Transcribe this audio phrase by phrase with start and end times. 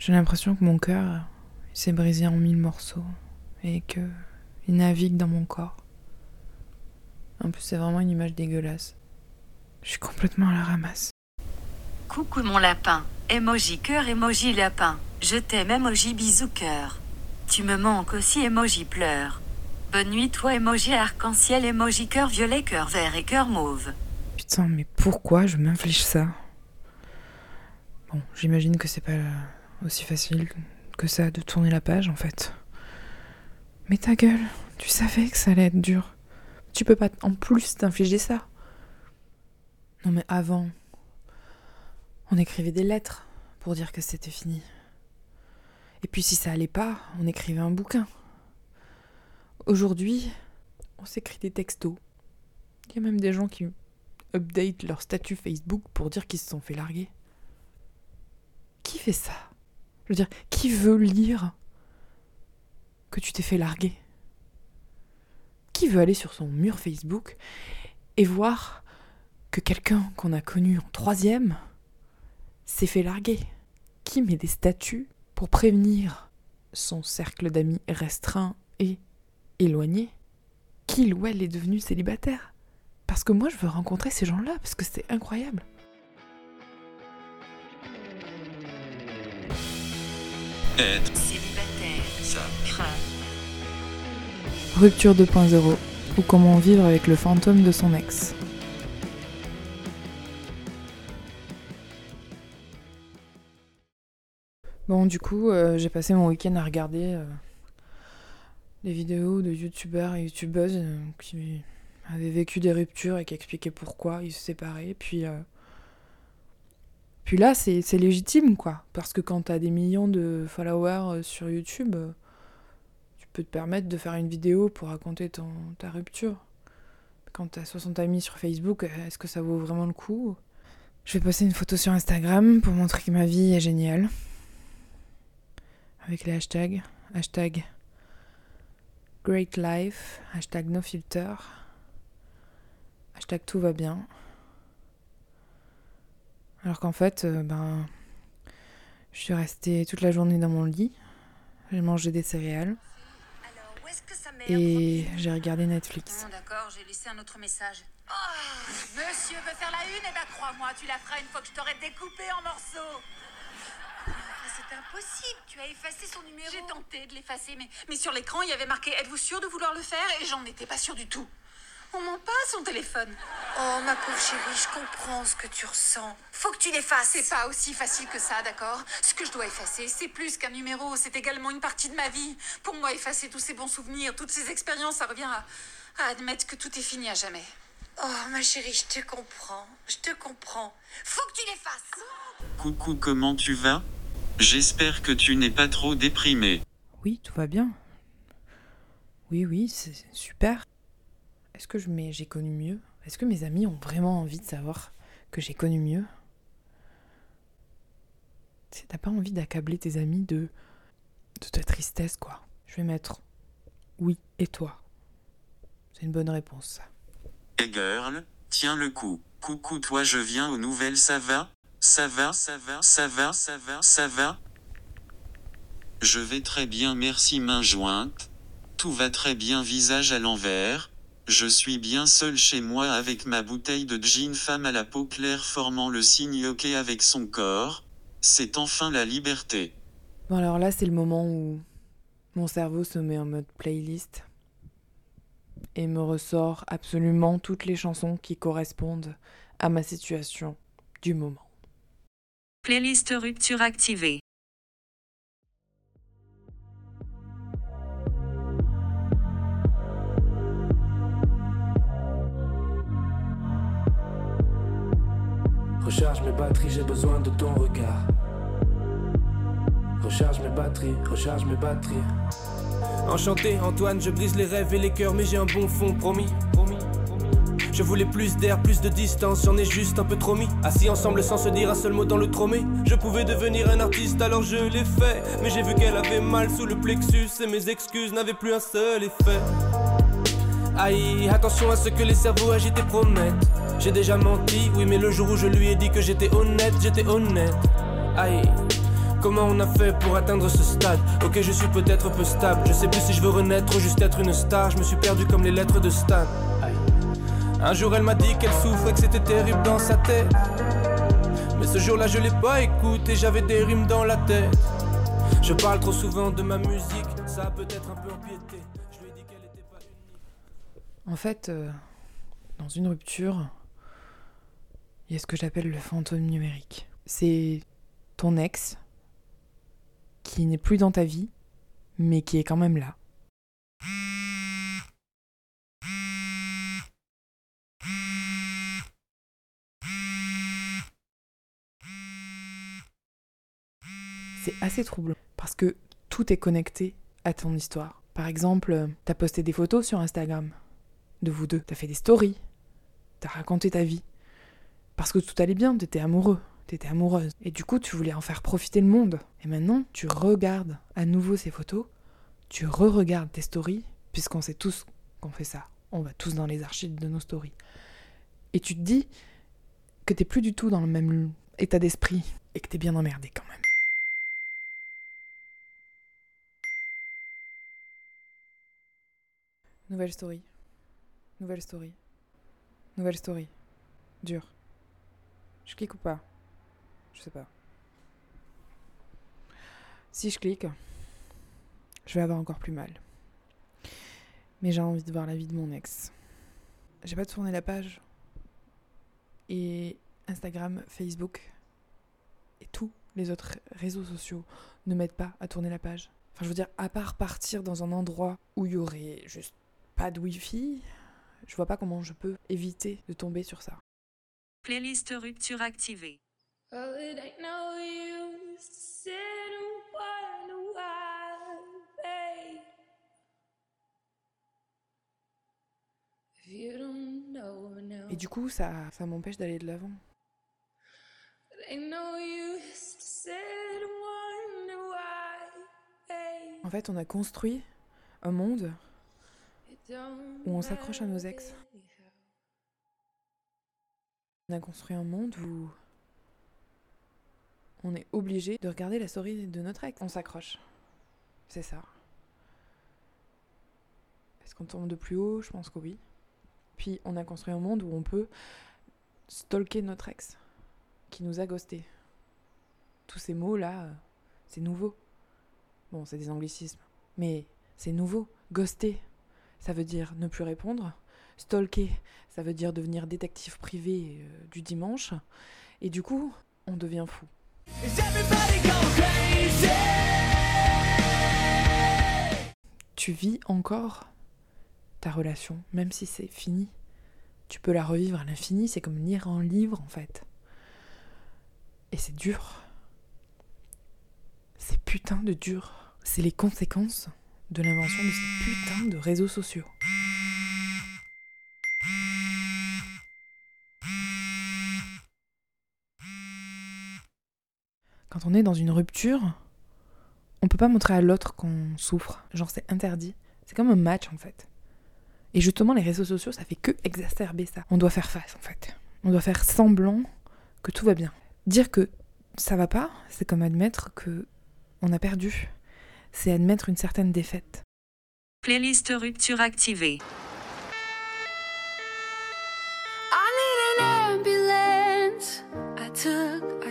[0.00, 1.26] J'ai l'impression que mon cœur
[1.74, 3.04] s'est brisé en mille morceaux
[3.62, 4.00] et que
[4.66, 5.76] il navigue dans mon corps.
[7.44, 8.96] En plus, c'est vraiment une image dégueulasse.
[9.82, 11.10] Je suis complètement à la ramasse.
[12.08, 13.04] Coucou mon lapin.
[13.28, 14.98] Emoji cœur, emoji lapin.
[15.20, 16.98] Je t'aime, emoji bisou cœur.
[17.46, 19.42] Tu me manques aussi, emoji pleure.
[19.92, 23.92] Bonne nuit, toi, emoji arc-en-ciel, emoji cœur violet, cœur vert et cœur mauve.
[24.38, 26.26] Putain, mais pourquoi je m'inflige ça?
[28.10, 29.12] Bon, j'imagine que c'est pas
[29.84, 30.48] aussi facile
[30.96, 32.52] que ça de tourner la page en fait.
[33.88, 34.40] Mais ta gueule,
[34.78, 36.14] tu savais que ça allait être dur.
[36.72, 38.46] Tu peux pas en plus t'infliger ça.
[40.04, 40.68] Non mais avant,
[42.30, 43.26] on écrivait des lettres
[43.60, 44.62] pour dire que c'était fini.
[46.02, 48.06] Et puis si ça allait pas, on écrivait un bouquin.
[49.66, 50.30] Aujourd'hui,
[50.98, 51.96] on s'écrit des textos.
[52.88, 53.66] Il y a même des gens qui
[54.34, 57.10] update leur statut Facebook pour dire qu'ils se sont fait larguer.
[58.82, 59.49] Qui fait ça?
[60.10, 61.52] Je veux dire, qui veut lire
[63.12, 63.92] que tu t'es fait larguer?
[65.72, 67.36] Qui veut aller sur son mur Facebook
[68.16, 68.82] et voir
[69.52, 71.56] que quelqu'un qu'on a connu en troisième
[72.66, 73.38] s'est fait larguer?
[74.02, 76.28] Qui met des statuts pour prévenir
[76.72, 78.98] son cercle d'amis restreint et
[79.60, 80.08] éloigné
[80.88, 82.52] qu'il ou elle est devenu célibataire?
[83.06, 85.62] Parce que moi je veux rencontrer ces gens-là, parce que c'est incroyable.
[94.76, 95.76] Rupture 2.0
[96.16, 98.34] ou comment vivre avec le fantôme de son ex.
[104.88, 107.24] Bon, du coup, euh, j'ai passé mon week-end à regarder euh,
[108.82, 111.60] des vidéos de youtubeurs et youtubeuses euh, qui
[112.12, 114.96] avaient vécu des ruptures et qui expliquaient pourquoi ils se séparaient.
[114.98, 115.26] Puis,
[117.30, 118.82] puis là, c'est légitime, quoi.
[118.92, 121.94] Parce que quand t'as des millions de followers sur YouTube,
[123.18, 125.46] tu peux te permettre de faire une vidéo pour raconter ton,
[125.78, 126.44] ta rupture.
[127.32, 130.34] Quand t'as 60 amis sur Facebook, est-ce que ça vaut vraiment le coup?
[131.04, 134.08] Je vais poster une photo sur Instagram pour montrer que ma vie est géniale
[136.08, 136.82] avec les hashtags.
[137.14, 137.64] Hashtag
[139.24, 141.34] Great Life, hashtag No Filter,
[143.14, 144.04] hashtag Tout va bien.
[146.64, 147.86] Alors qu'en fait, euh, ben,
[149.12, 150.92] je suis restée toute la journée dans mon lit.
[151.72, 152.76] J'ai mangé des céréales.
[154.48, 156.26] Et j'ai regardé Netflix.
[156.30, 157.84] D'accord, j'ai laissé un autre message.
[158.08, 158.12] Oh,
[158.96, 161.46] monsieur veut faire la une, et eh ben crois-moi, tu la feras une fois que
[161.46, 163.00] je t'aurai découpé en morceaux
[164.68, 165.40] c'est impossible.
[165.46, 166.48] Tu as effacé son numéro.
[166.50, 169.46] J'ai tenté de l'effacer, mais, mais sur l'écran, il y avait marqué Êtes-vous sûr de
[169.46, 169.98] vouloir le faire?
[170.20, 171.26] Et j'en étais pas sûre du tout.
[171.92, 173.12] On ment pas son téléphone.
[173.58, 176.16] Oh, ma pauvre chérie, je comprends ce que tu ressens.
[176.30, 177.10] Faut que tu l'effaces.
[177.12, 178.80] C'est pas aussi facile que ça, d'accord?
[179.02, 182.08] Ce que je dois effacer, c'est plus qu'un numéro, c'est également une partie de ma
[182.08, 182.36] vie.
[182.62, 185.44] Pour moi, effacer tous ces bons souvenirs, toutes ces expériences, ça revient à,
[186.04, 187.44] à admettre que tout est fini à jamais.
[188.04, 189.66] Oh, ma chérie, je te comprends.
[189.88, 190.72] Je te comprends.
[191.04, 192.04] Faut que tu l'effaces.
[192.58, 193.82] Coucou, comment tu vas?
[194.38, 196.62] J'espère que tu n'es pas trop déprimé.
[197.04, 197.68] Oui, tout va bien.
[199.32, 200.64] Oui, oui, c'est super.
[201.60, 204.94] Est-ce que j'ai connu mieux Est-ce que mes amis ont vraiment envie de savoir
[205.30, 206.06] que j'ai connu mieux?
[208.88, 210.48] T'as pas envie d'accabler tes amis de
[211.42, 212.40] de ta tristesse, quoi?
[212.64, 213.20] Je vais mettre
[213.98, 214.80] oui et toi.
[215.92, 216.82] C'est une bonne réponse, ça.
[217.58, 219.20] Hey girl, tiens le coup.
[219.42, 221.50] Coucou toi, je viens aux nouvelles, ça va?
[221.78, 224.40] Ça va, ça va, ça va, ça va, ça va?
[226.00, 228.30] Je vais très bien, merci main jointe.
[228.78, 230.89] Tout va très bien, visage à l'envers.
[231.30, 235.04] Je suis bien seul chez moi avec ma bouteille de gin femme à la peau
[235.04, 237.84] claire formant le signe OK avec son corps.
[238.20, 239.72] C'est enfin la liberté.
[240.28, 241.60] Bon alors là c'est le moment où
[242.34, 244.24] mon cerveau se met en mode playlist
[245.76, 249.14] et me ressort absolument toutes les chansons qui correspondent
[249.60, 250.56] à ma situation
[251.00, 251.48] du moment.
[252.64, 254.18] Playlist rupture activée.
[265.90, 268.06] Recharge mes batteries, j'ai besoin de ton regard.
[270.04, 271.96] Recharge mes batteries, recharge mes batteries.
[273.08, 276.26] Enchanté, Antoine, je brise les rêves et les cœurs, mais j'ai un bon fond, promis.
[276.52, 276.78] promis.
[277.72, 280.46] Je voulais plus d'air, plus de distance, j'en ai juste un peu trop mis.
[280.62, 282.64] Assis ensemble sans se dire un seul mot dans le tromé.
[282.84, 285.24] Je pouvais devenir un artiste alors je l'ai fait.
[285.42, 288.60] Mais j'ai vu qu'elle avait mal sous le plexus et mes excuses n'avaient plus un
[288.60, 289.40] seul effet.
[290.78, 293.50] Aïe, attention à ce que les cerveaux agités promettent.
[293.80, 296.74] J'ai déjà menti, oui, mais le jour où je lui ai dit que j'étais honnête,
[296.82, 297.56] j'étais honnête.
[298.14, 298.42] Aïe.
[299.22, 300.98] Comment on a fait pour atteindre ce stade?
[301.24, 302.60] Ok, je suis peut-être peu stable.
[302.66, 304.70] Je sais plus si je veux renaître ou juste être une star.
[304.70, 306.26] Je me suis perdu comme les lettres de Stan.
[307.62, 310.30] Un jour, elle m'a dit qu'elle souffrait, que c'était terrible dans sa tête.
[311.58, 314.56] Mais ce jour-là, je l'ai pas écouté, j'avais des rimes dans la tête.
[315.42, 318.62] Je parle trop souvent de ma musique, ça a peut-être un peu empiété.
[318.92, 319.78] Je lui ai dit qu'elle était pas.
[321.10, 321.70] En fait, euh,
[322.58, 323.46] dans une rupture,
[325.10, 326.88] il y a ce que j'appelle le fantôme numérique.
[327.04, 327.62] C'est
[328.16, 328.78] ton ex
[330.22, 331.28] qui n'est plus dans ta vie,
[331.98, 332.96] mais qui est quand même là.
[344.44, 345.74] C'est assez troublant parce que
[346.08, 348.00] tout est connecté à ton histoire.
[348.14, 350.50] Par exemple, t'as posté des photos sur Instagram
[351.22, 352.38] de vous deux, t'as fait des stories,
[353.18, 354.02] t'as raconté ta vie.
[355.00, 357.32] Parce que tout allait bien, t'étais amoureux, t'étais amoureuse.
[357.40, 359.18] Et du coup, tu voulais en faire profiter le monde.
[359.42, 361.86] Et maintenant, tu regardes à nouveau ces photos,
[362.50, 363.82] tu re-regardes tes stories,
[364.12, 364.84] puisqu'on sait tous
[365.22, 365.68] qu'on fait ça.
[365.90, 367.54] On va tous dans les archives de nos stories.
[368.52, 369.08] Et tu te dis
[370.04, 372.22] que t'es plus du tout dans le même état d'esprit
[372.54, 373.62] et que t'es bien emmerdé quand même.
[379.88, 380.42] Nouvelle story.
[381.40, 381.94] Nouvelle story.
[382.98, 383.48] Nouvelle story.
[384.24, 384.52] Dur.
[385.64, 386.20] Je clique ou pas?
[387.12, 387.46] Je sais pas.
[390.12, 390.66] Si je clique,
[392.06, 392.90] je vais avoir encore plus mal.
[394.62, 396.12] Mais j'ai envie de voir la vie de mon ex.
[397.04, 398.00] J'ai pas tourné la page.
[399.48, 399.96] Et
[400.28, 401.52] Instagram, Facebook
[402.60, 404.44] et tous les autres réseaux sociaux
[404.86, 406.10] ne m'aident pas à tourner la page.
[406.34, 409.54] Enfin, je veux dire, à part partir dans un endroit où il y aurait juste
[409.96, 410.82] pas de wifi,
[411.46, 413.78] je vois pas comment je peux éviter de tomber sur ça.
[414.62, 416.20] Playlist rupture activée.
[416.70, 421.36] Well, it ain't no use to sit and wonder why,
[422.04, 422.60] babe.
[426.36, 429.90] If you don't know now, Et du coup, ça, ça m'empêche d'aller de l'avant.
[436.62, 437.62] En fait, on a construit
[438.22, 438.72] un monde
[440.46, 441.54] où on s'accroche à nos ex.
[444.50, 445.70] On a construit un monde où
[447.84, 450.02] on est obligé de regarder la story de notre ex.
[450.02, 450.58] On s'accroche.
[451.48, 451.80] C'est ça.
[454.44, 455.40] Est-ce qu'on tombe de plus haut?
[455.40, 455.96] Je pense que oui.
[456.76, 458.26] Puis on a construit un monde où on peut
[459.28, 460.36] stalker notre ex
[461.10, 461.84] qui nous a ghosté.
[463.06, 463.90] Tous ces mots-là,
[464.48, 464.96] c'est nouveau.
[465.92, 466.80] Bon, c'est des anglicismes.
[467.18, 468.26] Mais c'est nouveau.
[468.50, 469.00] Ghoster,
[469.60, 470.92] ça veut dire ne plus répondre.
[471.40, 471.88] Stalker,
[472.28, 475.14] ça veut dire devenir détective privé euh, du dimanche.
[475.80, 476.34] Et du coup,
[476.66, 477.24] on devient fou.
[482.94, 484.06] Tu vis encore
[485.00, 486.68] ta relation, même si c'est fini.
[487.48, 490.24] Tu peux la revivre à l'infini, c'est comme lire un livre en fait.
[491.90, 492.62] Et c'est dur.
[494.58, 495.94] C'est putain de dur.
[496.04, 497.08] C'est les conséquences
[497.50, 499.64] de l'invention de ces putains de réseaux sociaux.
[508.10, 509.20] Quand on est dans une rupture,
[510.42, 512.22] on peut pas montrer à l'autre qu'on souffre.
[512.34, 513.14] Genre c'est interdit.
[513.46, 514.48] C'est comme un match en fait.
[515.32, 517.64] Et justement les réseaux sociaux, ça fait que exacerber ça.
[517.70, 518.76] On doit faire face en fait.
[519.04, 520.02] On doit faire semblant
[520.62, 521.12] que tout va bien.
[521.46, 521.88] Dire que
[522.36, 524.26] ça va pas, c'est comme admettre que
[524.82, 525.48] on a perdu.
[526.12, 527.62] C'est admettre une certaine défaite.
[528.42, 529.98] Playlist rupture activée.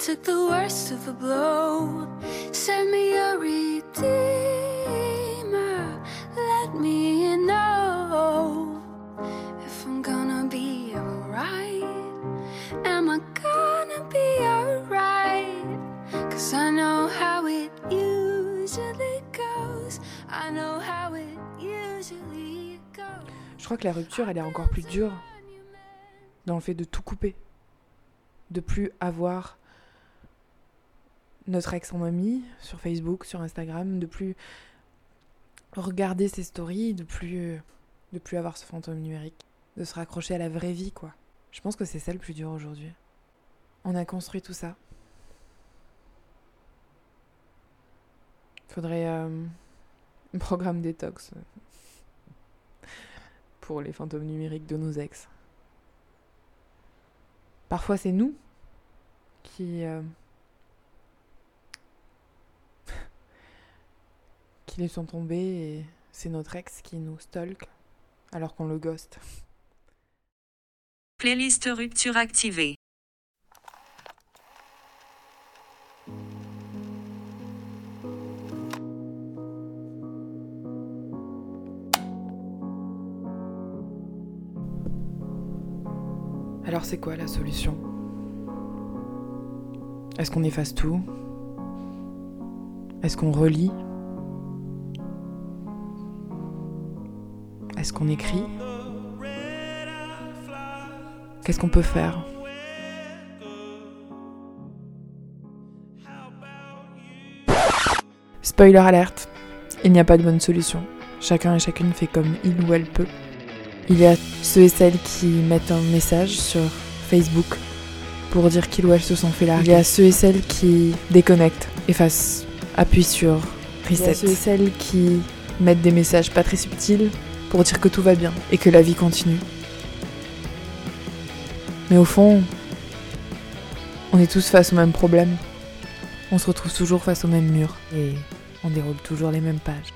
[0.00, 2.08] Took, the worst of the blow.
[2.52, 3.92] Send me a redeemer.
[6.34, 8.80] Let me know
[9.66, 11.84] if I'm gonna be alright.
[12.84, 15.66] Am I gonna be alright?
[16.30, 20.00] Cause I know how it usually goes.
[20.30, 23.28] I know how it usually goes.
[23.58, 25.12] Je crois que la rupture, elle est encore plus dure
[26.46, 27.36] dans le fait de tout couper.
[28.50, 29.59] De plus avoir
[31.50, 34.36] notre ex en ami sur Facebook, sur Instagram, de plus
[35.76, 37.60] regarder ses stories, de plus
[38.12, 41.12] de plus avoir ce fantôme numérique, de se raccrocher à la vraie vie quoi.
[41.52, 42.92] Je pense que c'est ça le plus dur aujourd'hui.
[43.84, 44.76] On a construit tout ça.
[48.68, 49.44] Faudrait euh,
[50.34, 52.86] un programme détox euh,
[53.60, 55.28] pour les fantômes numériques de nos ex.
[57.68, 58.34] Parfois c'est nous
[59.42, 60.02] qui euh,
[64.70, 67.68] qui laissons tomber et c'est notre ex qui nous stalk
[68.30, 69.18] alors qu'on le ghost.
[71.18, 72.76] Playlist rupture activée.
[86.64, 87.76] Alors c'est quoi la solution?
[90.16, 91.00] Est-ce qu'on efface tout?
[93.02, 93.72] Est-ce qu'on relit?
[97.80, 98.42] Est-ce qu'on écrit?
[101.42, 102.22] Qu'est-ce qu'on peut faire?
[108.42, 109.30] Spoiler alerte,
[109.82, 110.82] il n'y a pas de bonne solution.
[111.22, 113.06] Chacun et chacune fait comme il ou elle peut.
[113.88, 116.60] Il y a ceux et celles qui mettent un message sur
[117.08, 117.56] Facebook
[118.30, 119.70] pour dire qu'il ou elle se sont fait larguer.
[119.70, 122.44] Il y a ceux et celles qui déconnectent, effacent,
[122.76, 123.36] appuient sur
[123.88, 124.02] reset.
[124.02, 125.22] Il y a ceux et celles qui
[125.60, 127.10] mettent des messages pas très subtils
[127.50, 129.38] pour dire que tout va bien et que la vie continue.
[131.90, 132.42] Mais au fond,
[134.12, 135.36] on est tous face au même problème.
[136.32, 138.14] On se retrouve toujours face au même mur et
[138.64, 139.92] on déroule toujours les mêmes pages.